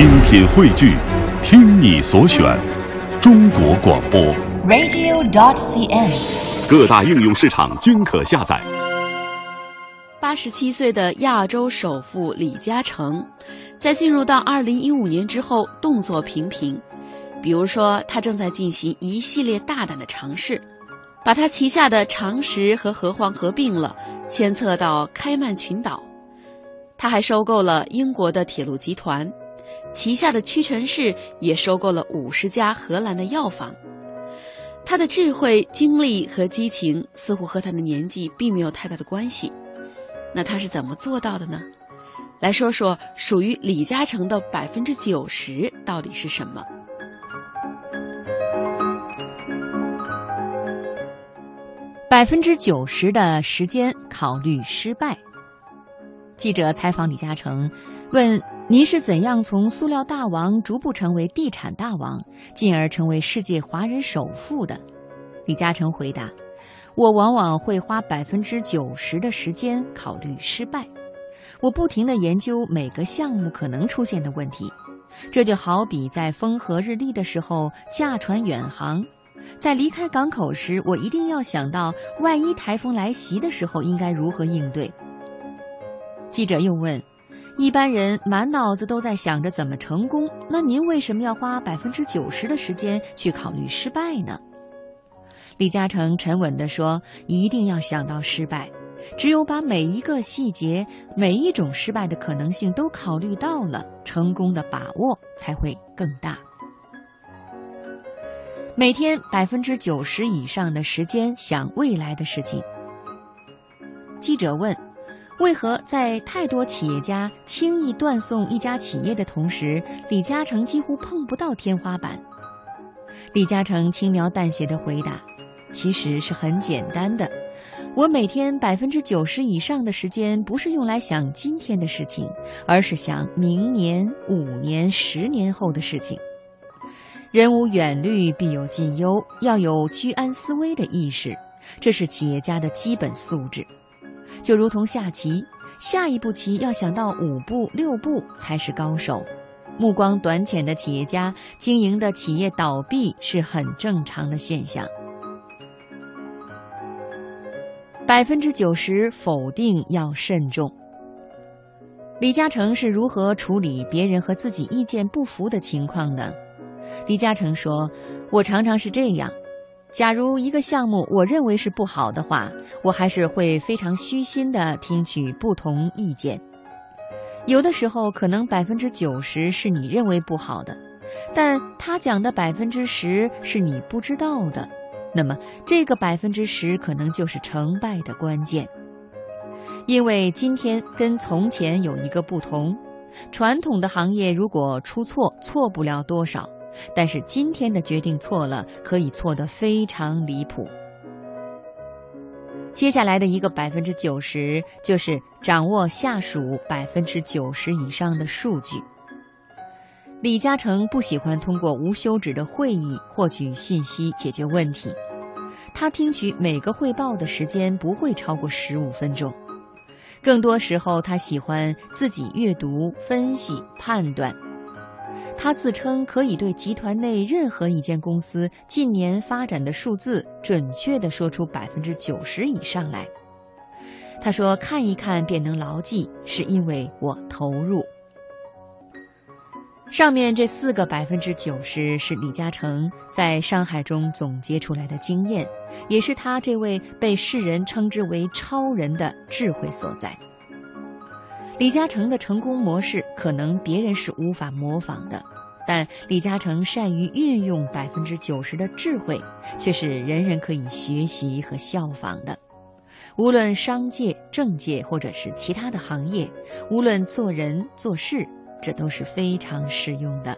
[0.00, 0.96] 精品汇聚，
[1.42, 2.58] 听你所选，
[3.20, 4.18] 中国广播。
[4.66, 6.70] radio.dot.cn，。
[6.70, 8.58] 各大应用市场均可下载。
[10.18, 13.22] 八十七岁的亚洲首富李嘉诚，
[13.78, 16.80] 在进入到二零一五年之后，动作频频。
[17.42, 20.58] 比如说，他正在进行一系列大胆的尝试，
[21.22, 23.94] 把他旗下的长实和和黄合并了，
[24.30, 26.02] 迁册到开曼群岛。
[26.96, 29.30] 他还收购了英国的铁路集团，
[29.92, 33.74] 旗下的屈臣氏也收购了五十家荷兰的药房。
[34.84, 39.52] 他的智慧、精力和激情似乎和他的年纪并没有太大的关系。
[40.34, 41.60] 那他是怎么做到的呢？
[42.40, 46.64] 来说说属于李嘉诚的百分之九十到底是什么？
[52.08, 55.16] 百分之九十的时间考虑失败。
[56.36, 57.70] 记者采访李嘉诚，
[58.10, 62.24] 问：“您是怎样从塑料大王逐步成为地产大王，
[62.54, 64.78] 进而成为世界华人首富的？”
[65.44, 66.30] 李嘉诚回答
[66.94, 70.86] ：“我往往会花百分之九十的时间考虑失败，
[71.60, 74.72] 我不停地研究每个项目可能出现的问题。
[75.32, 79.04] 这就好比在风和日丽的时候驾船远航。”
[79.58, 84.88] 在离开港口时，我一定要想到，万一台风来袭的时候应该如何应对。
[86.30, 87.02] 记者又问
[87.60, 94.40] ：“一般人满脑子都在想着怎么成功，那您为什么要花百分之九十的时间去考虑失败呢？”
[95.58, 98.70] 李嘉诚沉稳地说：“一定要想到失败，
[99.18, 106.38] 只有把每一个细节、每一种失败的可能性都考虑到了，成功的把握才会更大。”
[108.74, 112.62] 每天百分之九十以上的时间想未来的事情。
[114.18, 114.74] 记者问
[115.40, 122.22] ：“为何在太多企业家轻易断送一家企业的同时，李嘉诚几乎碰不到天花板？”
[123.32, 125.18] 李嘉诚轻描淡写的回答
[125.72, 127.26] ：“其实是很简单的，
[127.96, 132.28] 我每天百分之九十以上的时间不是用来想今天的事情，
[132.66, 136.18] 而是想明年、五年、十年后的事情。”
[137.32, 141.34] 人无远虑，必有近忧，要有居安思危的意识，
[141.80, 143.66] 这是企业家的基本素质。
[144.42, 145.44] 就如同下棋，
[145.78, 149.24] 下一步棋要想到五步六步才是高手。
[149.78, 154.84] 目光短浅的企业家经营的企业倒闭是很正常的现象。
[158.06, 160.70] 百分之九十否定要慎重。
[162.20, 166.32] 李嘉诚是如何处理别人和自己意见不符的情况呢？
[167.06, 167.88] 李嘉诚说
[168.30, 169.30] ：“我常常是这样，
[169.92, 172.50] 假如一个项目我认为是不好的话，
[172.82, 176.40] 我还是会非常虚心地听取不同意见。
[177.46, 180.76] 有的时候可能百分之九十是你认为不好的，
[181.34, 184.68] 但他讲的百分之十是你不知道的，
[185.12, 185.36] 那么
[185.66, 188.68] 这个百分之十可能就是成败的关键。
[189.86, 192.76] 因为今天跟从前有一个不同，
[193.32, 196.48] 传统的行业如果出错，错不了多少。”
[196.94, 200.68] 但是今天的决定错了，可以错得非常离谱。
[202.72, 208.76] 接下来的一个百分之九十，就是掌握下属百分之九十以上的数据。
[210.22, 214.94] 李嘉诚不喜欢通过无休止的会议获取信息解决问题，
[215.74, 219.32] 他听取每个汇报的时间不会超过十五分钟，
[220.22, 224.34] 更多时候他喜欢自己阅读、分析、判断。
[225.36, 233.06] 他自称可以对集团内任何一间公司近年发展的数字准确地说出百分之九十以上来。
[234.20, 237.82] 他说：“看一看便能牢记，是因为我投入。”
[239.90, 245.44] 上面这四个百分之九十是李嘉诚在上海中总结出来的经验，
[245.88, 250.16] 也是他这位被世人称之为超人的智慧所在。
[251.60, 255.22] 李嘉诚的成功模式可能别人是无法模仿的，
[255.66, 259.20] 但李嘉诚善于运用百分之九十的智慧，
[259.58, 262.34] 却是人人可以学习和效仿的。
[263.18, 266.26] 无论商界、政界或者是其他的行业，
[266.70, 268.26] 无论做人做事，
[268.62, 270.34] 这都是非常适用的。